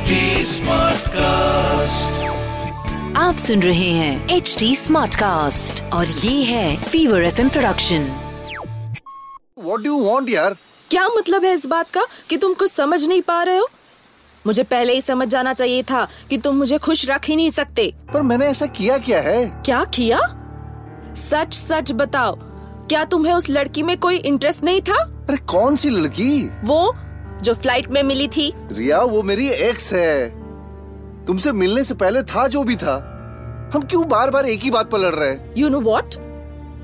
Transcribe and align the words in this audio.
HD 0.00 0.10
Smartcast. 0.46 2.04
आप 3.16 3.36
सुन 3.38 3.62
रहे 3.62 3.90
हैं 3.90 4.28
एच 4.28 4.56
डी 4.58 4.76
स्मार्ट 4.76 5.14
कास्ट 5.14 5.92
और 5.92 6.06
ये 6.06 6.44
है 6.44 6.82
fever 6.82 7.24
F 7.24 7.48
production 7.48 8.02
what 9.58 9.82
do 9.82 9.98
want 9.98 10.30
यार? 10.30 10.56
क्या 10.90 11.08
मतलब 11.08 11.44
है 11.44 11.54
इस 11.54 11.66
बात 11.66 11.90
का 11.90 12.04
कि 12.30 12.36
तुम 12.36 12.54
कुछ 12.54 12.70
समझ 12.70 13.04
नहीं 13.04 13.22
पा 13.22 13.42
रहे 13.42 13.56
हो? 13.56 13.68
मुझे 14.46 14.62
पहले 14.62 14.94
ही 14.94 15.02
समझ 15.02 15.28
जाना 15.28 15.52
चाहिए 15.52 15.82
था 15.82 16.08
कि 16.30 16.38
तुम 16.38 16.56
मुझे 16.56 16.78
खुश 16.78 17.10
रख 17.10 17.24
ही 17.24 17.36
नहीं 17.36 17.50
सकते। 17.50 17.94
पर 18.14 18.22
मैंने 18.22 18.46
ऐसा 18.46 18.66
किया 18.66 18.98
क्या 18.98 19.20
है? 19.20 19.46
क्या 19.46 19.84
किया? 19.84 20.20
सच 21.16 21.54
सच 21.54 21.92
बताओ 21.92 22.38
क्या 22.88 23.04
तुम्हें 23.04 23.34
उस 23.34 23.50
लड़की 23.50 23.82
में 23.82 23.98
कोई 23.98 24.16
इंटरेस्ट 24.16 24.64
नहीं 24.64 24.82
था? 24.82 25.02
अरे 25.02 25.36
कौन 25.36 25.76
सी 25.76 25.90
लड़की? 25.90 26.50
वो 26.64 26.96
जो 27.40 27.54
फ़्लाइट 27.54 27.88
में 27.88 28.02
मिली 28.02 28.28
थी। 28.28 28.52
रिया 28.72 29.00
वो 29.02 29.22
मेरी 29.22 29.48
एक्स 29.48 29.92
है। 29.92 30.28
तुमसे 31.26 31.52
मिलने 31.52 31.84
से 31.84 31.94
पहले 31.94 32.22
था 32.24 32.46
जो 32.48 32.62
भी 32.64 32.76
था। 32.76 32.96
हम 33.74 33.82
क्यों 33.82 34.08
बार 34.08 34.30
बार 34.30 34.46
एक 34.46 34.62
ही 34.62 34.70
बात 34.70 34.90
पर 34.90 34.98
लड़ 34.98 35.14
रहे 35.14 35.30
हैं? 35.30 35.50
यू 35.56 35.68
नो 35.68 35.80
वॉट 35.80 36.14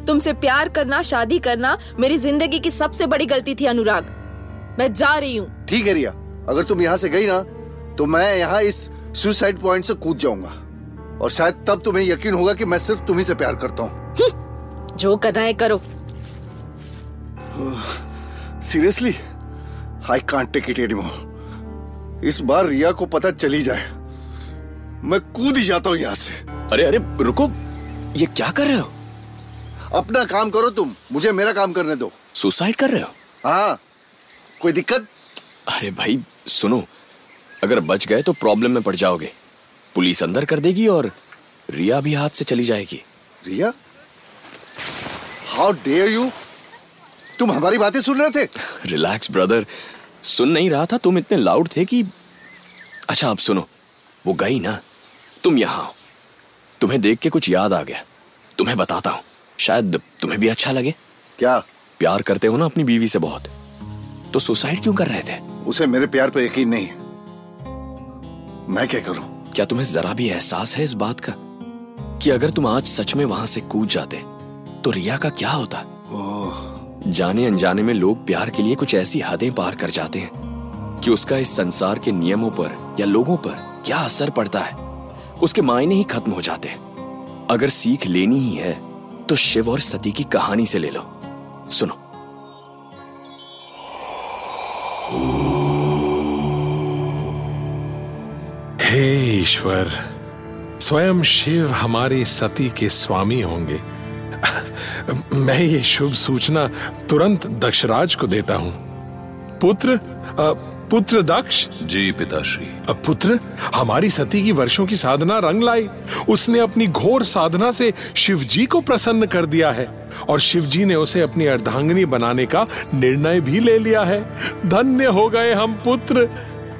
तुमसे 0.06 0.32
प्यार 0.34 0.68
करना 0.68 1.00
शादी 1.02 1.38
करना 1.38 1.76
मेरी 2.00 2.18
ज़िंदगी 2.18 2.58
की 2.58 2.70
सबसे 2.70 3.06
बड़ी 3.06 3.26
गलती 3.26 3.54
थी 3.54 3.66
अनुराग। 3.66 4.14
मैं 4.78 4.92
जा 4.92 5.14
रही 5.16 5.36
हूँ। 5.36 5.66
ठीक 5.68 5.86
है 5.86 5.92
रिया 5.94 6.10
अगर 6.48 6.62
तुम 6.64 6.82
यहाँ 6.82 6.96
से 6.96 7.08
गई 7.08 7.26
ना 7.26 7.42
तो 7.98 8.06
मैं 8.06 8.36
यहाँ 8.36 8.62
इस 8.62 8.78
सुसाइड 9.14 9.58
पॉइंट 9.58 9.84
से 9.84 9.94
कूद 9.96 10.18
जाऊँगा। 10.18 10.52
और 11.18 11.30
शायद 11.30 11.64
तब 11.68 11.80
तुम्हें 11.84 12.04
यकीन 12.04 12.34
होगा 12.34 12.52
कि 12.54 12.64
मैं 12.64 12.78
सिर्फ़ 12.78 13.02
तुम्ही 13.04 13.24
से 13.24 13.34
प्यार 13.34 13.54
करता 13.56 13.82
हूँ। 13.82 14.14
जो 14.96 15.16
करना 15.16 15.40
है 15.40 15.52
करो। 15.54 15.80
Seriously 18.62 19.14
I 20.10 20.20
can't 20.20 20.52
take 20.52 20.70
it 20.70 20.78
anymore 20.78 22.24
इस 22.24 22.40
बार 22.40 22.66
रिया 22.66 22.90
को 22.92 23.06
पता 23.06 23.30
चली 23.30 23.62
जाए। 23.62 23.86
मैं 25.04 25.20
कूद 25.20 25.56
ही 25.56 25.64
जाता 25.64 25.90
हूँ 25.90 25.98
यहाँ 25.98 26.14
से। 26.14 26.34
अरे 26.72 26.84
अरे 26.84 26.98
रुको। 27.24 27.48
ये 28.16 28.26
क्या 28.26 28.50
कर 28.50 28.66
रहे 28.66 28.78
हो? 28.78 28.92
अपना 29.94 30.24
काम 30.24 30.50
करो 30.50 30.70
तुम। 30.70 30.94
मुझे 31.12 31.32
मेरा 31.32 31.52
काम 31.52 31.72
करने 31.72 31.96
दो। 31.96 32.10
सुसाइड 32.34 32.76
कर 32.76 32.90
रहे 32.90 33.02
हो? 33.02 33.08
हाँ। 33.46 33.78
कोई 34.60 34.72
दिक्कत? 34.72 35.06
अरे 35.68 35.90
भाई 35.90 36.18
सुनो। 36.46 36.84
अगर 37.64 37.80
बच 37.80 38.06
गए 38.06 38.22
तो 38.22 38.32
प्रॉब्लम 38.32 38.70
में 38.70 38.82
पड़ 38.82 38.96
जाओगे। 38.96 39.32
पुलिस 39.94 40.22
अंदर 40.22 40.44
कर 40.44 40.58
देगी 40.58 40.86
और 40.86 41.10
रिया 41.70 42.00
भी 42.00 42.14
हाथ 42.14 42.30
से 42.30 42.44
चली 42.44 42.64
जाएगी। 42.64 43.02
रिया? 43.46 43.72
हाउ 45.46 45.72
डेयर 45.72 46.08
यू 46.08 46.30
तुम 47.38 47.52
हमारी 47.52 47.78
बातें 47.78 48.00
सुन 48.00 48.20
रहे 48.20 48.30
थे? 48.30 48.48
रिलैक्स 48.86 49.30
ब्रदर 49.30 49.66
सुन 50.22 50.48
नहीं 50.48 50.70
रहा 50.70 50.86
था 50.86 50.96
तुम 50.96 51.18
इतने 51.18 51.38
लाउड 51.38 51.68
थे 51.76 51.84
कि 51.84 52.04
अच्छा 53.08 53.30
अब 53.30 53.38
सुनो। 53.38 53.68
वो 54.26 54.32
गई 54.32 54.60
ना? 54.60 54.80
तुम 55.44 55.58
यहाँ 55.58 55.84
आओ 55.84 55.94
तुम्हें 56.80 57.00
देख 57.00 57.18
के 57.18 57.30
कुछ 57.30 57.48
याद 57.48 57.72
आ 57.72 57.82
गया। 57.82 58.04
तुम्हें 58.58 58.76
बताता 58.76 59.10
हूँ। 59.10 59.22
शायद 59.58 60.00
तुम्हें 60.20 60.40
भी 60.40 60.48
अच्छा 60.48 60.72
लगे। 60.72 60.94
क्या? 61.38 61.58
प्यार 61.98 62.22
करते 62.22 62.46
हो 62.46 62.56
ना 62.56 62.64
अपनी 62.64 62.84
बीवी 62.84 63.08
से 63.08 63.18
बहुत? 63.18 63.42
तो 64.32 64.38
सुसाइड 64.38 64.82
क्यों 64.82 64.94
कर 64.94 65.06
रहे 65.06 65.22
थे? 65.22 65.40
उसे 65.64 65.86
मेरे 65.86 66.06
प्यार 66.06 66.30
पर 66.30 66.40
यकीन 66.40 66.68
नहीं। 66.68 66.86
मैं 68.74 68.88
क्या 68.88 69.00
करूँ? 69.00 69.50
क्या 69.54 69.64
तुम्हें 69.64 69.86
जरा 69.86 70.12
भी 70.12 70.28
एहसास 70.28 70.76
है 70.76 70.84
इस 70.84 70.92
बात 70.92 71.20
का? 71.20 71.32
कि 72.18 72.30
अगर 72.30 72.50
तुम 72.50 72.66
आज 72.66 72.86
सच 72.86 73.14
में 73.14 73.24
वहाँ 73.24 73.46
से 73.46 73.60
कूद 73.60 73.88
जाते 73.88 74.16
तो 74.82 74.90
रिया 74.90 75.16
का 75.16 75.28
क्या 75.28 75.50
होता? 75.50 75.95
जाने 77.06 77.46
अनजाने 77.46 77.82
में 77.82 77.94
लोग 77.94 78.26
प्यार 78.26 78.50
के 78.50 78.62
लिए 78.62 78.74
कुछ 78.74 78.94
ऐसी 78.94 79.20
हदें 79.20 79.52
पार 79.52 79.74
कर 79.74 79.90
जाते 79.90 80.18
हैं 80.18 81.00
कि 81.04 81.10
उसका 81.10 81.36
इस 81.36 81.56
संसार 81.56 81.98
के 81.98 82.12
नियमों 82.12 82.50
पर 82.50 82.96
या 83.00 83.06
लोगों 83.06 83.36
पर 83.36 83.82
क्या 83.86 83.96
असर 83.96 84.30
पड़ता 84.30 84.60
है? 84.60 84.74
उसके 85.42 85.62
मायने 85.62 85.94
ही 85.94 86.04
खत्म 86.04 86.32
हो 86.32 86.40
जाते 86.40 86.68
हैं। 86.68 87.46
अगर 87.50 87.68
सीख 87.68 88.06
लेनी 88.06 88.38
ही 88.38 88.54
है 88.54 88.72
तो 89.26 89.36
शिव 89.36 89.70
और 89.70 89.80
सती 89.80 90.12
की 90.12 90.24
कहानी 90.24 90.66
से 90.66 90.78
ले 90.78 90.90
लो। 90.90 91.20
सुनो। 91.70 91.98
हे 98.82 99.40
ईश्वर, 99.40 99.90
स्वयं 100.80 101.22
शिव 101.22 101.70
हमारी 101.70 102.24
सती 102.24 102.68
के 102.70 102.88
स्वामी 102.88 103.40
होंगे। 103.40 103.95
मैं 105.34 105.60
ये 105.60 105.80
शुभ 105.80 106.12
सूचना 106.12 106.70
तुरंत 107.08 107.46
दक्षराज 107.46 108.14
को 108.14 108.26
देता 108.26 108.54
हूँ। 108.54 108.86
पुत्र 109.60 110.00
अ, 110.38 110.72
पुत्र 110.90 111.22
दक्ष 111.22 111.68
जी 111.82 112.12
पिताश्री। 112.12 112.66
अ, 112.66 112.92
पुत्र 112.92 113.38
हमारी 113.74 114.10
सती 114.10 114.42
की 114.42 114.52
वर्षों 114.52 114.86
की 114.86 114.96
साधना 114.96 115.38
रंग 115.38 115.62
लाई। 115.62 115.88
उसने 116.28 116.58
अपनी 116.58 116.86
घोर 116.86 117.22
साधना 117.22 117.72
से 117.72 117.92
शिवजी 118.16 118.66
को 118.66 118.80
प्रसन्न 118.80 119.26
कर 119.26 119.46
दिया 119.46 119.70
है 119.70 120.08
और 120.28 120.40
शिवजी 120.40 120.84
ने 120.84 120.94
उसे 120.94 121.20
अपनी 121.20 121.46
अर्धांगिनी 121.46 122.04
बनाने 122.04 122.46
का 122.46 122.66
निर्णय 122.94 123.40
भी 123.40 123.60
ले 123.60 123.78
लिया 123.78 124.02
है। 124.02 124.36
धन्य 124.66 125.04
हो 125.04 125.28
गए 125.28 125.54
हम 125.54 125.72
पुत्र। 125.72 126.28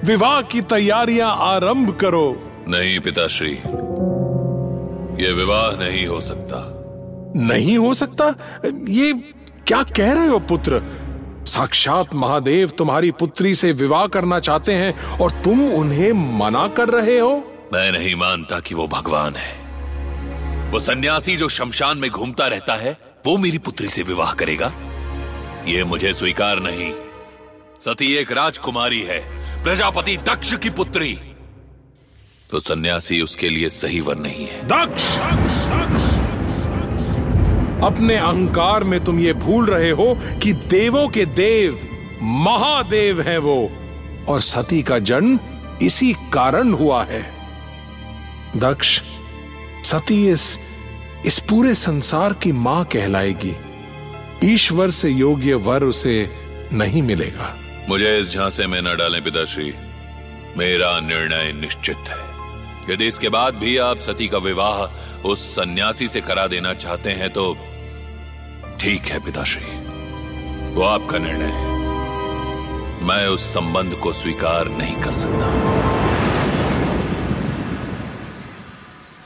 विवाह 0.05 0.43
की 0.43 0.61
तैयारियाँ 0.61 1.37
आरंभ 1.39 1.97
करो। 1.97 2.51
नहीं 2.69 3.01
पिताश्री 3.01 3.53
ये 5.25 5.33
विवाह 5.33 5.85
नहीं 5.85 6.07
हो 6.07 6.21
सकता। 6.21 6.76
नहीं 7.37 7.79
हो 7.79 7.95
सकता? 7.95 8.35
ये 8.89 9.13
क्या 9.67 9.83
कह 9.83 10.13
रहे 10.13 10.27
हो 10.27 10.39
पुत्र? 10.39 10.83
साक्षात 11.47 12.15
महादेव 12.15 12.69
तुम्हारी 12.69 13.11
पुत्री 13.11 13.55
से 13.55 13.73
विवाह 13.73 14.07
करना 14.07 14.41
चाहते 14.41 14.73
हैं 14.73 15.19
और 15.19 15.31
तुम 15.31 15.69
उन्हें 15.69 16.13
मना 16.13 16.69
कर 16.69 16.89
रहे 16.89 17.19
हो? 17.19 17.53
मैं 17.73 17.93
नहीं 17.93 18.15
मानता 18.15 18.61
कि 18.61 18.75
वो 18.75 18.87
भगवान 18.87 19.35
है। 19.35 19.67
वो 20.71 20.79
सन्यासी 20.79 21.37
जो 21.37 21.49
शमशान 21.49 21.99
में 21.99 22.11
घूमता 22.11 22.47
रहता 22.47 22.75
है 22.75 22.99
वो 23.27 23.37
मेरी 23.37 23.59
पुत्री 23.59 23.89
से 23.89 24.03
विवाह 24.03 24.33
करेगा। 24.33 24.73
ये 25.69 25.85
मुझे 25.85 26.13
स्वीकार 26.13 26.61
नहीं। 26.61 26.93
सती 27.81 28.15
एक 28.15 28.33
राजकुमारी 28.33 29.03
है 29.03 29.21
प्रजापति 29.65 30.17
दक्ष 30.17 30.57
की 30.57 30.71
पुत्री। 30.71 31.21
तो 32.51 32.59
सन्यासी 32.59 33.23
उसके 33.23 33.49
लिए 33.49 33.69
सही 33.69 34.01
वर 34.01 34.17
नहीं 34.17 34.47
है। 34.47 34.67
दक्ष! 34.67 35.19
अपने 37.85 38.17
अहंकार 38.17 38.85
में 38.85 39.05
तुम 39.05 39.21
ये 39.21 39.33
भूल 39.33 39.67
रहे 39.67 39.91
हो 39.91 40.19
कि 40.43 40.53
देवों 40.53 41.09
के 41.09 41.25
देव, 41.25 41.81
महादेव 42.23 43.21
हैं 43.21 43.39
वो। 43.39 43.71
और 44.29 44.41
सती 44.41 44.83
का 44.83 44.99
जन्म 44.99 45.41
इसी 45.83 46.13
कारण 46.13 46.73
हुआ 46.73 47.05
है। 47.05 47.33
दक्ष, 48.57 49.03
सती 49.85 50.29
इस 50.29 50.59
इस 51.27 51.39
पूरे 51.39 51.75
संसार 51.75 52.33
की 52.33 52.53
माँ 52.53 52.85
कहलाएगी। 52.85 53.57
ईश्वर 54.45 54.91
से 54.91 55.11
योग्य 55.11 55.55
वर 55.55 55.85
उसे 55.85 56.31
नहीं 56.73 57.03
मिलेगा। 57.03 57.57
मुझे 57.89 58.21
इस 58.21 58.35
झांसे 58.35 58.67
में 58.67 58.83
न 58.83 58.97
डालें 58.97 59.25
पिताश्री। 59.25 59.75
मेरा 60.59 61.01
निर्णय 61.01 61.53
निश्चित 61.53 61.97
है। 61.97 62.36
यदि 62.91 63.07
इसके 63.07 63.29
बाद 63.29 63.55
भी 63.55 63.77
आप 63.77 63.99
सती 63.99 64.29
का 64.29 64.39
विवाह 64.39 65.23
उस 65.23 65.47
सन्यासी 65.57 66.09
से 66.09 66.21
करा 66.21 66.47
देना 66.47 66.75
चाहते 66.75 67.11
हैं 67.11 67.31
तो 67.31 67.53
ठीक 68.81 69.03
है 69.03 69.19
पिताश्री। 69.25 69.65
वो 70.75 70.83
आपका 70.83 71.19
निर्णय 71.19 71.51
है। 71.53 71.75
मैं 73.03 73.27
उस 73.27 73.43
संबंध 73.55 73.95
को 73.95 74.13
स्वीकार 74.13 74.69
नहीं 74.69 74.97
कर 74.97 75.13
सकता। 75.13 75.51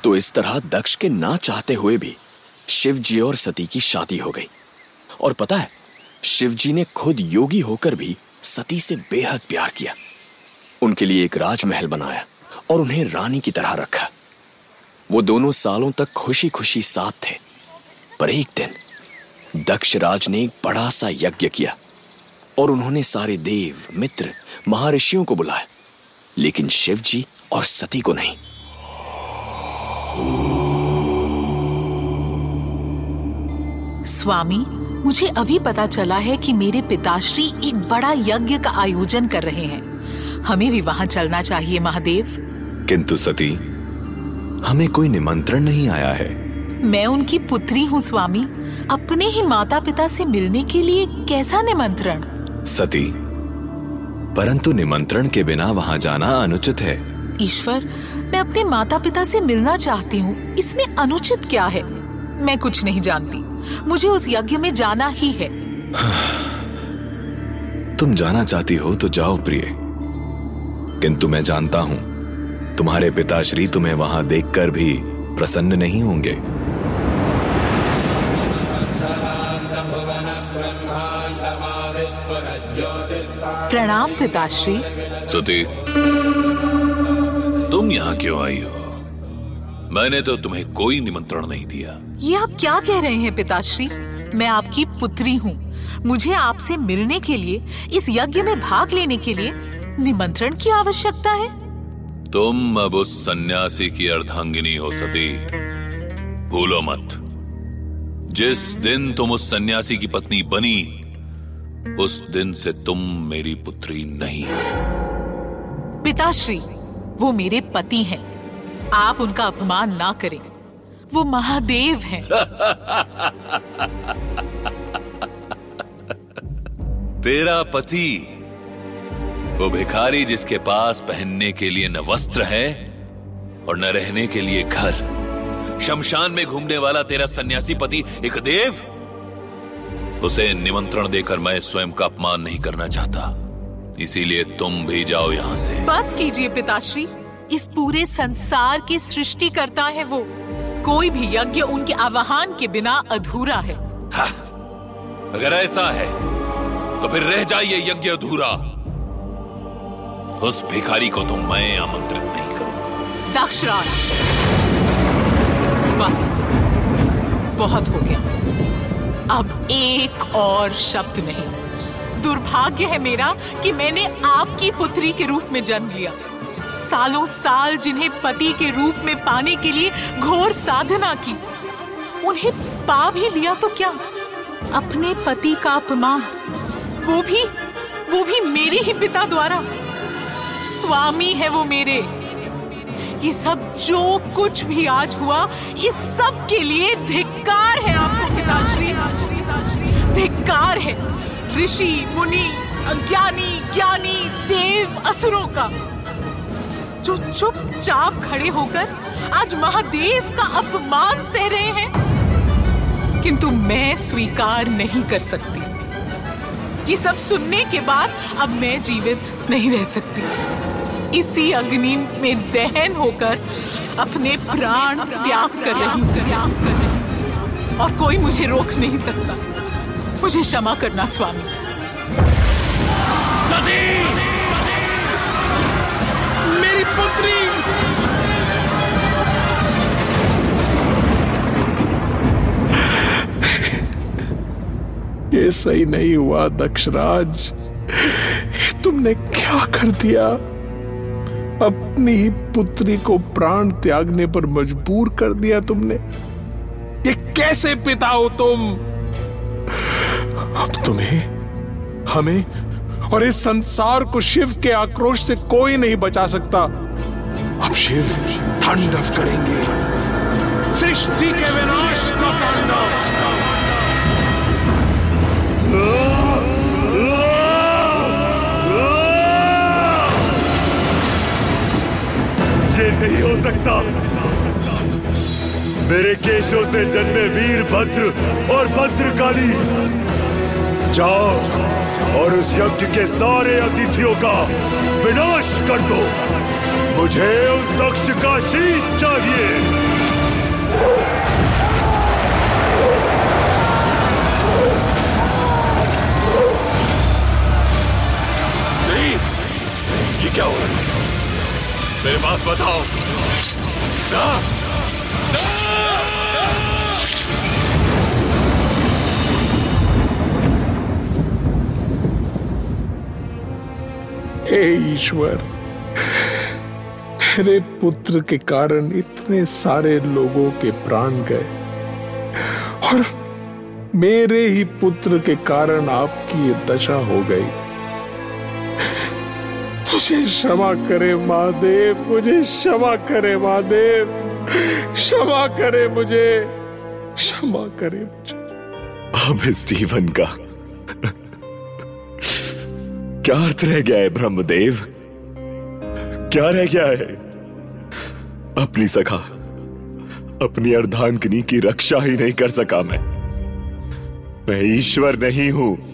तो 0.05 0.17
इस 0.17 0.33
तरह 0.33 0.59
दक्ष 0.59 0.95
के 0.97 1.09
ना 1.09 1.37
चाहते 1.37 1.75
हुए 1.75 1.97
भी 1.97 2.17
शिव 2.69 2.99
जी 2.99 3.21
और 3.21 3.37
सती 3.37 3.67
की 3.67 3.81
शादी 3.81 4.19
हो 4.19 4.31
गई। 4.31 4.49
और 5.21 5.33
पता 5.33 5.57
है 5.57 5.71
शिव 6.25 6.55
जी 6.55 6.73
ने 6.73 6.85
खुद 6.97 7.21
योगी 7.21 7.61
होकर 7.61 7.95
भी 7.95 8.17
सती 8.43 8.81
से 8.81 8.97
बेहद 8.97 9.41
प्यार 9.49 9.71
किया। 9.71 9.95
उनके 10.83 11.05
लिए 11.05 11.25
एक 11.25 11.37
राजमहल 11.37 11.87
बनाया। 11.87 12.25
और 12.71 12.81
उन्हें 12.81 13.05
रानी 13.05 13.41
की 13.41 13.51
तरह 13.51 13.73
रखा। 13.73 14.11
वो 15.13 15.23
दोनों 15.23 15.53
सालों 15.53 15.91
तक 15.91 16.13
खुशी 16.13 16.49
खुशी 16.49 16.83
साथ 16.83 17.11
थे। 17.11 17.39
पर 18.21 18.31
एक 18.31 18.49
दिन 18.57 18.71
दक्ष 19.57 19.97
राज 19.97 20.29
ने 20.29 20.43
एक 20.43 20.51
बड़ा 20.65 20.91
सा 20.91 21.09
यज्ञ 21.09 21.49
किया 21.49 21.77
और 22.59 22.71
उन्होंने 22.71 23.03
सारे 23.03 23.37
देव, 23.37 23.99
मित्र, 23.99 24.35
महर्षियों 24.69 25.25
को 25.25 25.35
बुलाया। 25.35 25.67
लेकिन 26.39 26.69
शिव 26.69 26.97
जी 26.97 27.27
और 27.53 27.65
सती 27.65 28.01
को 28.01 28.13
नहीं। 28.13 28.37
स्वामी, 34.05 34.59
मुझे 35.05 35.27
अभी 35.27 35.59
पता 35.59 35.87
चला 35.87 36.17
है 36.17 36.37
कि 36.37 36.53
मेरे 36.53 36.83
पिताश्री 36.83 37.69
एक 37.69 37.75
बड़ा 37.75 38.13
यज्ञ 38.13 38.59
का 38.59 38.71
आयोजन 38.71 39.29
कर 39.29 39.43
रहे 39.43 39.65
हैं। 39.65 39.91
हमें 40.41 40.71
भी 40.71 40.81
वहाँ 40.81 41.07
चलना 41.07 41.43
चाहिए, 41.43 41.79
महादेव। 41.79 42.57
किंतु 42.91 43.17
सती 43.17 43.49
हमें 44.67 44.89
कोई 44.89 45.09
निमंत्रण 45.09 45.63
नहीं 45.63 45.89
आया 45.89 46.13
है। 46.13 46.29
मैं 46.85 47.07
उनकी 47.07 47.39
पुत्री 47.39 47.85
हूँ 47.85 48.01
स्वामी। 48.01 48.43
अपने 48.91 49.27
ही 49.27 49.43
माता 49.43 49.81
पिता 49.81 50.09
से 50.09 50.25
मिलने 50.25 50.63
के 50.65 50.83
लिए 50.83 51.07
कैसा 51.07 51.61
निमंत्रण? 51.63 52.21
सती 52.65 53.13
परंतु 54.37 54.73
निमंत्रण 54.73 55.29
के 55.29 55.45
बिना 55.45 55.71
वहाँ 55.71 55.99
जाना 55.99 56.27
अनुचित 56.27 56.81
है। 56.81 56.99
ईश्वर 57.43 57.89
मैं 58.33 58.41
अपने 58.41 58.65
माता 58.65 58.99
पिता 58.99 59.25
से 59.25 59.41
मिलना 59.41 59.77
चाहती 59.77 60.19
हूँ। 60.19 60.55
इसमें 60.55 60.85
अनुचित 60.85 61.45
क्या 61.45 61.67
है? 61.67 61.83
मैं 62.45 62.59
कुछ 62.59 62.85
नहीं 62.85 63.01
जानती। 63.01 63.45
मुझे 63.89 64.09
उस 64.09 64.29
यज्ञ 64.29 64.57
में 64.57 64.75
जाना 64.75 65.09
ही 65.09 65.33
है। 65.33 65.49
तुम 67.97 68.15
जाना 68.15 68.45
चाहती 68.45 68.77
हो 68.77 68.95
तो 68.95 69.09
जाओ 69.09 69.37
प्रिय। 69.37 69.65
किंतु 71.01 71.29
मैं 71.29 71.43
जानता 71.43 71.79
हूँ 71.79 72.10
तुम्हारे 72.81 73.11
पिताश्री 73.11 73.69
तुम्हें 73.69 73.95
वहाँ 73.95 74.27
देखकर 74.27 74.71
भी 74.71 74.95
प्रसन्न 75.37 75.79
नहीं 75.79 76.03
होंगे। 76.03 76.37
प्रणाम 83.69 84.13
पिताश्री। 84.13 84.77
सती 85.29 85.65
तुम 87.71 87.93
यहाँ 87.93 88.17
क्यों 88.17 88.43
आई 88.45 88.59
हो? 88.61 88.71
मैंने 89.93 90.23
तो 90.23 90.37
तुम्हें 90.37 90.73
कोई 90.73 91.01
निमंत्रण 91.01 91.47
नहीं 91.47 91.67
दिया। 91.67 91.99
ये 92.19 92.37
आप 92.37 92.57
क्या 92.61 92.81
कह 92.81 93.01
रहे 93.01 93.15
हैं 93.15 93.35
पिताश्री? 93.35 93.89
मैं 94.35 94.47
आपकी 94.47 94.85
पुत्री 94.85 95.37
हूँ। 95.37 95.75
मुझे 96.07 96.33
आपसे 96.33 96.77
मिलने 96.77 97.21
के 97.21 97.37
लिए 97.37 97.63
इस 97.93 98.07
यज्ञ 98.11 98.43
में 98.43 98.61
भाग 98.61 98.93
लेने 98.93 99.17
के 99.17 99.35
लिए 99.35 99.53
निमंत्रण 100.01 100.55
की 100.55 100.71
आवश्यकता 100.71 101.31
है। 101.31 101.70
तुम 102.33 102.81
अब 102.81 102.95
उस 102.95 103.25
सन्यासी 103.25 103.91
की 103.91 104.09
अर्धांगिनी 104.09 104.77
हो 104.77 104.93
सती। 104.93 105.47
भूलो 106.49 106.83
मत। 106.83 107.09
जिस 108.33 108.59
दिन 108.59 109.13
तुम 109.13 109.31
उस 109.31 109.51
सन्यासी 109.51 109.97
की 109.97 110.07
पत्नी 110.07 110.43
बनी 110.43 111.07
उस 112.05 112.31
दिन 112.31 112.53
से 112.53 112.73
तुम 112.73 113.01
मेरी 113.01 113.55
पुत्री 113.55 114.05
नहीं 114.05 114.45
हो। 114.45 116.03
पिताश्री 116.03 116.61
वो 117.21 117.33
मेरे 117.33 117.61
पति 117.61 118.03
हैं। 118.03 118.91
आप 118.91 119.21
उनका 119.21 119.45
अपमान 119.45 119.97
ना 119.97 120.13
करें। 120.13 120.41
वो 121.15 121.25
महादेव 121.25 121.99
हैं। 121.99 122.25
तेरा 127.21 127.63
पति 127.63 128.37
वो 129.61 129.71
भिखारी 129.71 130.25
जिसके 130.25 130.59
पास 130.59 131.01
पहनने 131.01 131.53
के 131.53 131.71
लिए 131.71 131.89
न 131.89 131.97
वस्त्र 131.97 132.43
है 132.43 132.69
और 133.69 133.79
न 133.79 133.85
रहने 133.85 134.27
के 134.27 134.41
लिए 134.41 134.63
घर। 134.63 135.79
शमशान 135.83 136.33
में 136.33 136.47
घूमने 136.47 136.79
वाला 136.79 137.03
तेरा 137.03 137.27
सन्यासी 137.27 137.75
पति 137.75 138.05
एक 138.25 138.33
देव? 138.33 138.73
उसे 140.25 140.53
निमंत्रण 140.55 141.09
देकर 141.09 141.39
मैं 141.39 141.61
स्वयं 141.61 141.93
का 141.93 142.05
अपमान 142.05 142.41
नहीं 142.41 142.59
करना 142.61 142.89
चाहता। 142.89 143.35
इसीलिए 143.99 144.45
तुम 144.45 144.87
भी 144.87 145.05
जाओ 145.05 145.33
यहाँ 145.33 145.57
से। 145.57 145.75
बस 145.75 146.15
कीजिए 146.15 146.49
पिताश्री। 146.49 147.07
इस 147.53 147.67
पूरे 147.67 148.07
संसार 148.07 148.81
की 148.81 148.99
सृष्टि 148.99 149.51
करता 149.51 149.85
है 149.85 150.05
वो। 150.05 150.27
कोई 150.85 151.11
भी 151.11 151.37
यज्ञ 151.37 151.61
उनके 151.61 151.93
आवाहन 151.93 152.57
के 152.61 152.69
बिना 152.69 153.03
अधूरा 153.13 153.57
है। 153.57 153.75
हा, 154.11 154.25
अगर 155.35 155.53
ऐसा 155.53 155.91
है 155.91 156.13
तो 157.03 157.09
फिर 157.09 157.23
रह 157.23 157.45
जाइए 157.45 157.91
यज्ञ 157.91 158.11
अधूरा। 158.11 158.70
उस 160.43 160.65
भिखारी 160.65 161.09
को 161.09 161.23
तो 161.23 161.37
मैं 161.37 161.79
आमंत्रित 161.79 162.23
नहीं 162.23 162.55
करूँगा। 162.57 163.43
दक्षराज 163.43 163.87
बस। 166.01 166.43
बहुत 167.59 167.89
हो 167.89 167.99
गया। 167.99 168.19
अब 169.37 169.69
एक 169.71 170.35
और 170.35 170.73
शब्द 170.73 171.19
नहीं। 171.19 172.23
दुर्भाग्य 172.23 172.85
है 172.85 172.99
मेरा 172.99 173.35
कि 173.63 173.73
मैंने 173.73 174.07
आपकी 174.25 174.71
पुत्री 174.71 175.13
के 175.13 175.25
रूप 175.25 175.49
में 175.53 175.65
जन्म 175.65 175.91
लिया। 175.91 176.13
सालों 176.77 177.27
साल 177.27 177.77
जिन्हें 177.77 178.11
पति 178.21 178.53
के 178.53 178.71
रूप 178.71 178.95
में 179.05 179.17
पाने 179.17 179.57
के 179.57 179.73
लिए 179.73 179.91
घोर 180.21 180.53
साधना 180.53 181.15
की। 181.15 181.37
उन्हें 182.27 182.53
पा 182.87 183.11
भी 183.11 183.29
लिया 183.29 183.55
तो 183.55 183.69
क्या? 183.69 183.93
अपने 184.75 185.15
पति 185.27 185.55
का 185.55 185.71
अपमान। 185.71 186.21
वो 187.05 187.23
भी 187.23 187.45
वो 188.11 188.25
भी 188.25 188.41
मेरे 188.41 188.79
ही 188.79 188.93
पिता 188.93 189.25
द्वारा। 189.25 189.63
स्वामी 190.63 191.33
है 191.33 191.49
वो 191.49 191.65
मेरे। 191.65 191.97
ये 193.25 193.33
सब 193.33 193.75
जो 193.79 194.01
कुछ 194.37 194.65
भी 194.65 194.87
आज 194.87 195.17
हुआ, 195.21 195.49
इस 195.79 195.95
सब 196.17 196.47
के 196.51 196.59
लिए 196.59 196.95
धिक्कार 196.97 197.79
है 197.79 197.95
आपको 197.97 198.35
पिताश्री। 198.37 198.93
धिक्कार 200.15 200.79
है। 200.79 200.97
ऋषि, 201.57 202.07
मुनि, 202.15 202.49
अज्ञानी, 202.87 203.61
ज्ञानी, 203.75 204.29
देव, 204.49 205.03
असुरों 205.07 205.47
का। 205.47 205.69
जो 207.03 207.17
चुपचाप 207.17 208.21
खड़े 208.21 208.49
होकर 208.49 208.89
आज 209.33 209.55
महादेव 209.55 210.31
का 210.37 210.43
अपमान 210.59 211.23
सह 211.23 211.47
रहे 211.49 211.71
हैं, 211.79 213.23
किंतु 213.23 213.51
मैं 213.51 213.97
स्वीकार 213.97 214.69
नहीं 214.69 215.03
कर 215.03 215.19
सकती। 215.19 215.70
ये 216.91 216.97
सब 216.97 217.19
सुनने 217.19 217.65
के 217.65 217.81
बाद 217.81 218.11
अब 218.41 218.49
मैं 218.51 218.83
जीवित 218.83 219.33
नहीं 219.51 219.71
रह 219.71 219.85
सकती। 219.85 220.23
इसी 221.19 221.51
अग्नि 221.53 221.97
में 222.21 222.53
दहन 222.53 222.97
होकर 222.97 223.39
अपने 223.99 224.37
प्राण 224.37 224.99
त्याग 224.99 225.51
कर 225.65 225.77
रही 225.77 225.91
हूँ। 225.91 226.15
त्याग 226.15 226.51
कर 226.65 226.73
रही 226.81 227.77
और 227.77 227.97
कोई 227.97 228.19
मुझे 228.19 228.47
रोक 228.47 228.73
नहीं 228.75 228.97
सकता। 228.97 229.37
मुझे 230.23 230.41
क्षमा 230.41 230.75
करना, 230.75 231.07
स्वामी। 231.07 231.45
सती 233.51 234.30
ये 245.35 245.51
सही 245.51 245.87
नहीं 245.87 246.17
हुआ, 246.17 246.49
दक्षराज। 246.49 247.53
तुमने 248.85 249.15
क्या 249.15 249.65
कर 249.65 249.87
दिया? 249.87 250.27
अपनी 251.67 252.13
ही 252.13 252.31
पुत्री 252.31 252.97
को 252.97 253.19
प्राण 253.19 253.71
त्यागने 253.71 254.27
पर 254.27 254.47
मजबूर 254.47 255.09
कर 255.09 255.33
दिया 255.33 255.61
तुमने। 255.61 255.95
ये 257.07 257.15
कैसे 257.15 257.75
पिता 257.75 258.09
हो 258.09 258.29
तुम? 258.29 258.73
अब 260.57 260.73
तुम्हें, 260.87 261.21
हमें 262.05 262.45
और 263.11 263.25
इस 263.25 263.45
संसार 263.45 264.05
को 264.05 264.21
शिव 264.21 264.55
के 264.63 264.71
आक्रोश 264.71 265.27
से 265.27 265.35
कोई 265.35 265.77
नहीं 265.77 265.97
बचा 265.97 266.27
सकता। 266.27 266.59
अब 267.67 267.75
शिव 267.75 268.03
तांडव 268.63 269.17
करेंगे। 269.17 269.63
सृष्टि 270.81 271.27
के 271.27 271.51
विनाश 271.51 272.11
का 272.11 272.39
तांडव। 272.39 273.40
ये 282.81 282.91
नहीं 282.91 283.23
हो 283.23 283.43
सकता। 283.43 283.81
मेरे 285.91 286.15
केशों 286.15 286.73
से 286.73 286.85
जन्मे 286.85 287.23
वीर 287.29 287.63
भद्र 287.63 288.03
और 288.53 288.69
भद्रकाली। 288.69 289.53
जाओ 290.93 291.31
और 292.21 292.33
उस 292.33 292.55
यज्ञ 292.55 292.87
के 292.87 293.07
सारे 293.07 293.61
अतिथियों 293.61 294.15
का 294.15 294.43
विनाश 295.05 295.61
कर 295.69 295.79
दो। 295.81 296.31
मुझे 297.01 297.49
उस 297.49 297.65
दक्ष 297.81 298.11
का 298.11 298.41
शीश 298.41 299.01
चाहिए। 299.01 299.81
क्या 310.41 310.49
मेरे 312.05 312.19
पास 312.19 312.45
बताओ। 312.47 312.79
ना, 314.13 314.25
हे 324.51 324.93
ईश्वर 324.93 325.37
तेरे 327.21 327.59
पुत्र 327.81 328.21
के 328.21 328.39
कारण 328.39 328.93
इतने 328.99 329.45
सारे 329.47 329.99
लोगों 330.07 330.51
के 330.63 330.71
प्राण 330.85 331.23
गए 331.31 331.47
और 332.89 333.05
मेरे 333.95 334.47
ही 334.49 334.65
पुत्र 334.81 335.19
के 335.27 335.35
कारण 335.47 335.89
आपकी 335.91 336.47
ये 336.49 336.55
दशा 336.67 336.95
हो 337.07 337.25
गई। 337.31 337.60
मुझे 340.01 340.23
क्षमा 340.25 340.73
करे 340.89 341.15
महादेव, 341.15 341.97
मुझे 342.09 342.43
क्षमा 342.43 342.95
करे 342.97 343.37
महादेव, 343.37 344.07
क्षमा 344.93 345.47
करे 345.47 345.89
मुझे, 345.89 346.45
क्षमा 347.15 347.67
करे 347.81 347.99
मुझे। 347.99 348.37
अब 349.29 349.41
इस 349.49 349.67
जीवन 349.67 350.09
का 350.09 350.25
क्या 353.25 353.37
अर्थ 353.37 353.65
रह 353.65 353.81
गया 353.81 353.99
है, 353.99 354.09
ब्रह्मदेव? 354.09 354.81
क्या 356.33 356.49
रह 356.51 356.67
गया 356.67 356.87
है? 356.87 357.13
अपनी 358.65 358.89
सखा, 358.89 359.17
अपनी 360.43 360.75
अर्धांगिनी 360.75 361.43
की 361.43 361.61
रक्षा 361.61 361.99
ही 362.03 362.17
नहीं 362.17 362.33
कर 362.33 362.51
सका 362.51 362.83
मैं। 362.83 363.01
मैं 364.49 364.63
ईश्वर 364.77 365.19
नहीं 365.19 365.51
हूँ। 365.51 365.90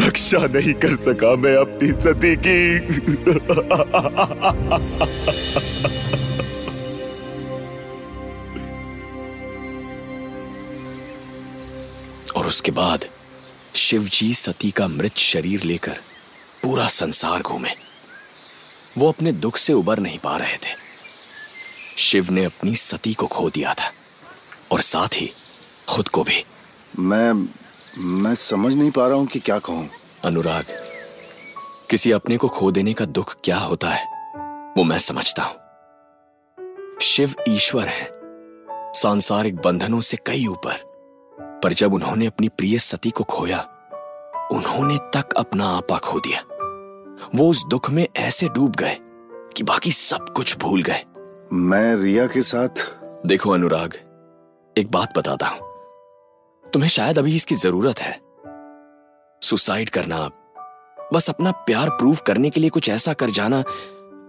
रक्षा 0.00 0.38
नहीं 0.38 0.74
कर 0.74 0.96
सका 0.96 1.34
मैं 1.36 1.56
अपनी 1.56 1.88
सती 2.02 2.36
की। 2.36 2.58
और 12.36 12.46
उसके 12.46 12.72
बाद 12.72 13.04
शिवजी 13.74 14.34
सती 14.34 14.70
का 14.70 14.88
मृत 14.88 15.16
शरीर 15.16 15.62
लेकर 15.62 16.00
पूरा 16.62 16.86
संसार 16.88 17.42
घूमे। 17.42 17.70
वो 18.98 19.08
अपने 19.08 19.32
दुख 19.32 19.56
से 19.56 19.72
उबर 19.72 19.98
नहीं 19.98 20.18
पा 20.18 20.36
रहे 20.36 20.56
थे। 20.56 20.74
शिव 21.98 22.30
ने 22.30 22.44
अपनी 22.44 22.74
सती 22.76 23.14
को 23.14 23.26
खो 23.26 23.50
दिया 23.50 23.74
था 23.74 23.92
और 24.72 24.80
साथ 24.80 25.08
ही 25.14 25.32
खुद 25.88 26.08
को 26.08 26.24
भी। 26.24 26.44
मैं 26.98 27.32
मैं 27.98 28.34
समझ 28.34 28.74
नहीं 28.74 28.90
पा 28.90 29.06
रहा 29.06 29.16
हूँ 29.16 29.26
कि 29.26 29.38
क्या 29.40 29.58
कहूँ। 29.58 29.88
अनुराग 30.24 30.64
किसी 31.90 32.10
अपने 32.12 32.36
को 32.36 32.48
खो 32.48 32.70
देने 32.70 32.92
का 32.92 33.04
दुख 33.04 33.34
क्या 33.44 33.58
होता 33.58 33.90
है 33.90 34.04
वो 34.78 34.84
मैं 34.84 34.98
समझता 34.98 35.42
हूँ। 35.42 36.98
शिव 37.00 37.34
ईश्वर 37.48 37.88
है 37.88 38.10
सांसारिक 38.92 39.56
बंधनों 39.56 40.00
से 40.00 40.16
कई 40.26 40.46
ऊपर 40.46 40.82
पर 41.62 41.72
जब 41.72 41.94
उन्होंने 41.94 42.26
अपनी 42.26 42.48
प्रिय 42.48 42.78
सती 42.78 43.10
को 43.10 43.24
खोया 43.24 43.58
उन्होंने 44.52 44.96
तक 45.14 45.32
अपना 45.36 45.68
आपा 45.68 45.98
खो 45.98 46.20
दिया। 46.20 46.40
वो 47.34 47.48
उस 47.50 47.64
दुख 47.66 47.90
में 47.90 48.06
ऐसे 48.16 48.48
डूब 48.48 48.76
गए 48.76 48.96
कि 49.56 49.62
बाकी 49.62 49.92
सब 49.92 50.32
कुछ 50.36 50.56
भूल 50.58 50.82
गए। 50.82 51.02
मैं 51.52 51.94
रिया 51.96 52.26
के 52.26 52.40
साथ 52.40 52.90
देखो 53.26 53.50
अनुराग 53.50 53.94
एक 54.76 54.90
बात 54.90 55.18
बताता 55.18 55.46
हूँ। 55.46 55.65
तुम्हें 56.76 56.88
शायद 56.90 57.18
अभी 57.18 57.34
इसकी 57.36 57.54
ज़रूरत 57.54 57.98
है। 57.98 58.12
सुसाइड 59.42 59.90
करना 59.90 60.16
बस 61.12 61.28
अपना 61.30 61.50
प्यार 61.66 61.90
प्रूव 61.90 62.18
करने 62.26 62.50
के 62.50 62.60
लिए 62.60 62.70
कुछ 62.70 62.88
ऐसा 62.88 63.12
कर 63.12 63.30
जाना 63.30 63.62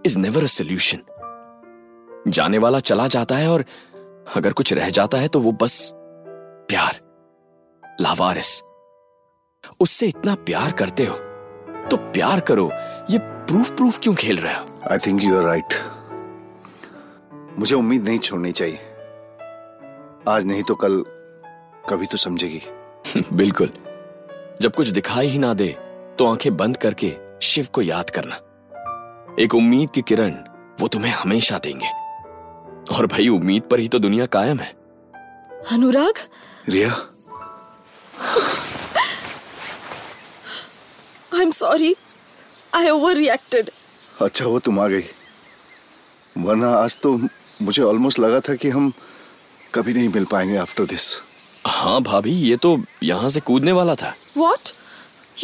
इज़ 0.06 0.18
नेवर 0.18 0.42
अ 0.42 0.46
सोल्यूशन 0.46 2.30
जाने 2.30 2.58
वाला 2.58 2.80
चला 2.80 3.06
जाता 3.06 3.36
है 3.36 3.48
और 3.48 3.64
अगर 4.36 4.52
कुछ 4.52 4.72
रह 4.72 4.88
जाता 4.90 5.18
है 5.18 5.28
तो 5.28 5.40
वो 5.40 5.52
बस 5.62 5.90
प्यार। 5.92 7.00
लावारिस। 8.00 8.62
उससे 9.80 10.08
इतना 10.08 10.34
प्यार 10.46 10.72
करते 10.72 11.04
हो 11.04 11.16
तो 11.90 11.96
प्यार 11.96 12.40
करो, 12.40 12.70
ये 13.10 13.18
प्रूफ 13.18 13.76
प्रूफ 13.76 13.98
क्यों 13.98 14.14
खेल 14.14 14.38
रहे 14.38 14.54
हो? 14.54 14.66
I 14.90 14.98
think 15.06 15.22
you 15.24 15.36
are 15.36 15.44
right 15.44 15.74
मुझे 17.58 17.74
उम्मीद 17.74 18.04
नहीं 18.04 18.18
छोड़नी 18.20 18.52
चाहिए। 18.52 18.78
आज 20.28 20.46
नहीं 20.46 20.62
तो 20.62 20.74
कल 20.74 21.02
कभी 21.88 22.06
तो 22.06 22.18
समझेगी। 22.18 22.62
बिल्कुल। 23.32 23.70
जब 24.60 24.74
कुछ 24.76 24.88
दिखाई 24.88 25.26
ही 25.26 25.38
ना 25.38 25.54
दे 25.54 25.68
तो 26.18 26.26
आँखें 26.26 26.56
बंद 26.56 26.76
करके 26.76 27.12
शिव 27.42 27.66
को 27.72 27.82
याद 27.82 28.10
करना। 28.10 28.34
एक 29.42 29.54
उम्मीद 29.54 29.90
की 29.90 30.02
किरण 30.02 30.34
वो 30.80 30.88
तुम्हें 30.88 31.12
हमेशा 31.12 31.58
देंगे। 31.58 31.88
और 32.96 33.06
भाई 33.06 33.28
उम्मीद 33.28 33.62
पर 33.62 33.80
ही 33.80 33.88
तो 33.88 33.98
दुनिया 33.98 34.26
कायम 34.26 34.58
है। 34.58 34.72
Anurag? 35.72 36.18
Riya? 36.68 36.90
I 41.34 41.40
am 41.42 41.50
sorry 41.50 41.96
I 42.74 42.88
overreacted 43.16 43.70
अच्छा 44.22 44.44
वो 44.44 44.58
तुम 44.58 44.80
आ 44.80 44.86
गई। 44.86 45.04
वरना 46.36 46.70
आज 46.70 46.98
तो 46.98 47.20
मुझे 47.62 47.82
ऑलमोस्ट 47.82 48.18
लगा 48.18 48.40
था 48.40 48.54
कि 48.54 48.70
हम 48.70 48.92
कभी 49.74 49.94
नहीं 49.94 50.08
मिल 50.08 50.24
पाएँगे 50.24 50.56
आफ्टर 50.56 50.84
दिस 50.84 51.06
हाँ 51.68 52.00
भाभी 52.02 52.32
ये 52.32 52.56
तो 52.56 52.82
यहाँ 53.02 53.28
से 53.30 53.40
कूदने 53.40 53.72
वाला 53.72 53.94
था। 53.94 54.14
वॉट 54.36 54.68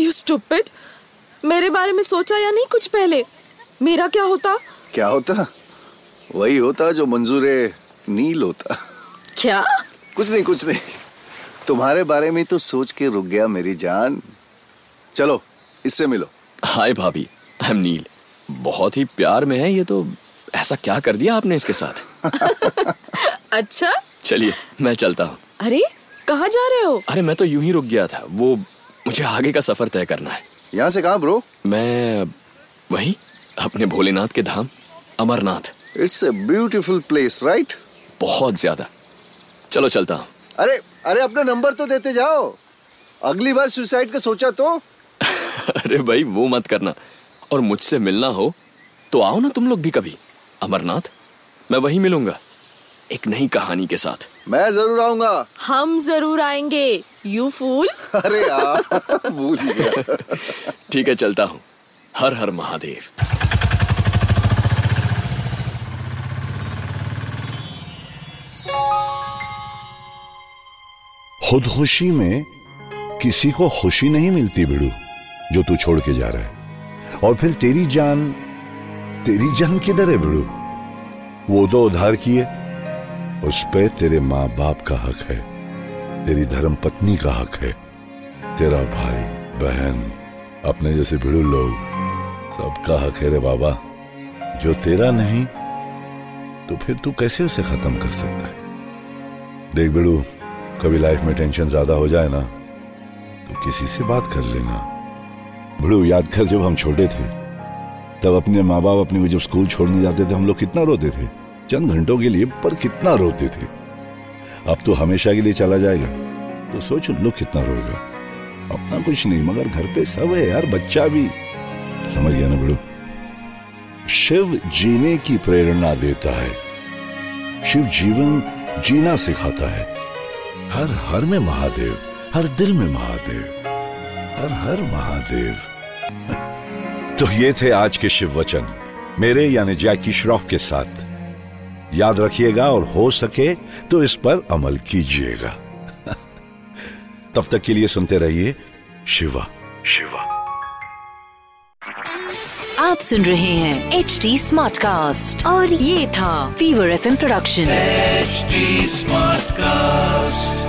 यू 0.00 0.10
स्टूपिड 0.10 0.68
मेरे 1.44 1.70
बारे 1.70 1.92
में 1.92 2.02
सोचा 2.02 2.38
या 2.38 2.50
नहीं 2.50 2.64
कुछ 2.66 2.86
पहले? 2.86 3.24
मेरा 3.82 4.08
क्या 4.08 4.22
होता? 4.22 4.58
क्या 4.94 5.06
होता? 5.06 5.46
वही 6.34 6.56
होता 6.56 6.92
जो 6.92 7.06
मंजूर 7.06 7.42
नील 8.08 8.42
होता। 8.42 8.76
क्या? 9.38 9.64
कुछ 10.16 10.30
नहीं 10.30 10.42
कुछ 10.42 10.64
नहीं। 10.64 10.78
तुम्हारे 11.66 12.04
बारे 12.04 12.30
में 12.30 12.44
तो 12.44 12.58
सोच 12.58 12.92
के 12.92 13.08
रुक 13.08 13.24
गया 13.24 13.48
मेरी 13.48 13.74
जान। 13.74 14.22
चलो 15.14 15.42
इससे 15.86 16.06
मिलो। 16.06 16.30
हाय 16.64 16.92
भाभी 16.92 17.28
आई 17.62 17.70
एम 17.70 17.76
नील। 17.76 18.06
बहुत 18.50 18.96
ही 18.96 19.04
प्यार 19.04 19.44
में 19.44 19.58
है 19.58 19.72
ये 19.74 19.84
तो। 19.84 20.06
ऐसा 20.54 20.76
क्या 20.76 21.00
कर 21.00 21.16
दिया 21.16 21.34
आपने 21.34 21.56
इसके 21.56 21.72
साथ? 21.72 22.24
अच्छा? 23.52 23.92
चलिए 24.24 24.52
मैं 24.80 24.94
चलता 24.94 25.24
हूँ। 25.24 25.38
अरे 25.60 25.82
कहाँ 26.28 26.48
जा 26.48 26.66
रहे 26.68 26.82
हो? 26.82 27.02
अरे 27.08 27.22
मैं 27.22 27.36
तो 27.36 27.44
यूँ 27.44 27.62
ही 27.62 27.70
रुक 27.72 27.84
गया 27.84 28.06
था। 28.06 28.22
वो 28.28 28.54
मुझे 29.06 29.24
आगे 29.24 29.52
का 29.52 29.60
सफ़र 29.60 29.88
तय 29.88 30.04
करना 30.04 30.30
है। 30.30 30.42
यहाँ 30.74 30.90
से 30.90 31.02
कहा 31.02 31.16
ब्रो? 31.16 31.42
मैं 31.66 32.24
वही 32.92 33.16
अपने 33.58 33.86
भोलेनाथ 33.86 34.28
के 34.28 34.42
धाम 34.42 34.68
Amarnath. 35.20 35.72
It's 35.96 36.22
a 36.24 36.30
beautiful 36.30 37.00
place 37.00 37.42
right 37.44 37.72
बहुत 38.20 38.54
ज़्यादा। 38.54 38.86
चलो 39.72 39.88
चलता 39.88 40.14
हूँ। 40.14 40.26
अरे 40.58 40.80
अरे 41.06 41.20
अपना 41.20 41.42
नंबर 41.42 41.72
तो 41.72 41.86
देते 41.86 42.12
जाओ। 42.12 42.56
अगली 43.22 43.52
बार 43.52 43.68
सुसाइड 43.68 44.10
का 44.10 44.18
सोचा 44.18 44.50
तो। 44.50 44.76
अरे 45.76 45.98
भाई 45.98 46.24
वो 46.24 46.46
मत 46.46 46.66
करना। 46.66 46.94
और 47.52 47.60
मुझसे 47.60 47.98
मिलना 47.98 48.26
हो 48.26 48.52
तो 49.12 49.20
आओ 49.20 49.40
ना 49.40 49.48
तुम 49.48 49.68
लोग 49.68 49.80
भी 49.80 49.90
कभी। 49.90 50.16
अमरनाथ 50.62 51.10
मैं 51.70 51.78
वही 51.78 51.98
मिलूँगा। 51.98 52.38
एक 53.14 53.26
नई 53.28 53.46
कहानी 53.46 53.86
के 53.86 53.96
साथ। 53.96 54.26
मैं 54.48 54.70
ज़रूर 54.70 55.00
आऊँगा। 55.00 55.46
हम 55.66 55.98
ज़रूर 56.00 56.40
आएँगे। 56.40 57.04
You 57.26 57.48
fool. 57.50 57.88
अरे 58.14 58.40
यार 58.40 59.30
भूल 59.30 59.58
गया। 59.58 60.16
ठीक 60.92 61.08
है 61.08 61.14
चलता 61.14 61.44
हूँ। 61.44 61.60
हर 62.16 62.34
हर 62.34 62.50
महादेव। 62.50 63.10
खुदकुशी 71.48 72.10
में 72.10 72.44
किसी 73.22 73.50
को 73.50 73.68
खुशी 73.68 74.08
नहीं 74.08 74.30
मिलती 74.30 74.64
बिड़ू 74.66 74.90
जो 75.52 75.62
तू 75.62 75.76
छोड़ 75.76 75.98
के 76.00 76.18
जा 76.18 76.28
रहा 76.28 76.42
है। 76.42 77.20
और 77.24 77.34
फिर 77.34 77.52
तेरी 77.52 77.86
जान 77.86 78.30
तेरी 79.26 79.54
जान 79.54 79.78
किधर 79.78 80.10
है 80.10 80.18
बिड़ू? 80.18 80.42
वो 81.50 81.66
तो 81.66 81.84
उधार 81.84 82.16
की 82.16 82.36
है। 82.36 82.63
उस 83.44 83.62
पे 83.72 83.88
तेरे 83.90 84.18
माँ 84.22 84.46
बाप 84.56 84.82
का 84.82 84.96
हक 84.98 85.20
है, 85.30 85.36
तेरी 86.24 86.44
धर्म 86.46 86.74
पत्नी 86.84 87.16
का 87.16 87.32
हक 87.32 87.56
है, 87.62 87.72
तेरा 88.58 88.82
भाई, 88.92 89.22
बहन, 89.60 90.00
अपने 90.64 90.92
जैसे 90.94 91.16
भिड़ू 91.16 91.42
लोग, 91.44 91.70
सबका 92.52 93.00
हक 93.00 93.16
है 93.16 93.30
रे 93.30 93.38
बाबा। 93.40 93.70
जो 94.62 94.74
तेरा 94.84 95.10
नहीं 95.10 95.44
तो 96.68 96.76
फिर 96.76 96.96
तू 96.96 97.12
कैसे 97.12 97.44
उसे 97.44 97.62
खत्म 97.62 97.94
कर 97.94 98.08
सकता 98.10 98.46
है? 98.46 98.54
देख 99.74 99.90
बिड़ू 99.92 100.16
कभी 100.82 100.98
लाइफ 100.98 101.22
में 101.24 101.34
टेंशन 101.36 101.64
ज़्यादा 101.66 101.94
हो 101.94 102.08
जाए 102.08 102.28
ना 102.28 102.40
तो 102.40 103.60
किसी 103.64 103.86
से 103.86 104.04
बात 104.04 104.32
कर 104.34 104.42
लेना। 104.44 104.80
बिड़ू 105.80 106.04
याद 106.04 106.28
कर 106.28 106.44
जब 106.46 106.62
हम 106.62 106.74
छोटे 106.76 107.06
थे, 107.08 107.24
तब 108.22 108.34
अपने 108.36 108.62
माँ 108.62 108.82
बाप 108.82 109.06
अपने 109.06 109.20
को 109.20 109.26
जब 109.28 109.38
स्कूल 109.40 109.66
छोड़ने 109.66 110.02
जाते 110.02 110.24
थे, 110.24 110.34
हम 110.34 110.46
लोग 110.46 110.58
कितना 110.58 110.82
रोते 110.82 111.10
थे। 111.10 111.26
चंद 111.70 111.90
घंटों 111.90 112.18
के 112.18 112.28
लिए 112.28 112.44
पर 112.44 112.74
कितना 112.74 113.14
रोते 113.14 113.48
थे। 113.48 113.84
अब 114.68 114.76
तो 114.86 114.92
हमेशा 114.92 115.32
के 115.32 115.40
लिए 115.40 115.52
चला 115.52 115.76
जाएगा। 115.76 116.06
तो 116.72 116.80
सोच 116.80 117.10
उन 117.10 117.30
कितना 117.30 117.62
रोएगा। 117.62 118.10
अपना 118.70 119.02
कुछ 119.02 119.26
नहीं, 119.26 119.42
मगर 119.42 119.68
घर 119.68 119.86
पे 119.86 120.04
सब 120.04 120.34
है 120.34 120.48
यार, 120.48 120.66
बच्चा 120.66 121.06
भी। 121.06 121.28
समझ 122.14 122.34
गया 122.34 122.48
ना 122.48 122.56
बड़ू 122.56 122.76
शिव 124.08 124.60
जीने 124.66 125.18
की 125.18 125.36
प्रेरणा 125.36 125.94
देता 125.94 126.30
है। 126.30 126.50
शिव 127.64 127.82
जीवन 127.82 128.42
जीना 128.84 129.16
सिखाता 129.16 129.70
है। 129.70 129.94
हर 130.70 130.98
हर 131.06 131.20
में 131.20 131.38
महादेव, 131.38 131.98
हर 132.34 132.44
दिल 132.44 132.72
में 132.72 132.86
महादेव, 132.86 133.42
हर 134.42 134.52
हर 134.52 134.82
महादेव। 134.82 135.54
तो 137.18 137.30
ये 137.30 137.52
थे 137.52 137.70
आज 137.70 137.96
के 137.96 138.08
शिव 138.08 138.40
वचन। 138.40 138.68
मेरे 139.18 139.48
यानी 139.48 139.74
जैकी 139.74 140.12
श्रॉफ 140.12 140.46
के 140.50 140.58
साथ। 140.58 141.13
याद 141.94 142.20
रखिएगा 142.20 142.70
और 142.70 142.84
हो 142.84 143.10
सके 143.10 143.54
तो 143.90 144.02
इस 144.02 144.14
पर 144.14 144.46
अमल 144.50 144.76
कीजिएगा। 144.76 145.50
तब 147.34 147.46
तक 147.50 147.58
के 147.58 147.74
लिए 147.74 147.88
सुनते 147.88 148.18
रहिए 148.18 148.56
शिवा। 149.06 149.46
शिवा। 149.84 150.34
आप 152.78 152.98
सुन 152.98 153.22
रहे 153.22 153.52
हैं 153.52 153.98
एच 153.98 154.18
डी 154.22 154.38
स्मार्ट 154.38 154.78
कास्ट 154.78 155.46
और 155.46 155.72
ये 155.72 156.06
था 156.06 156.50
fever 156.50 156.90
F 156.90 157.16
production 157.16 157.62
H 157.62 158.46
smart 158.90 159.40
Smartcast. 159.40 160.63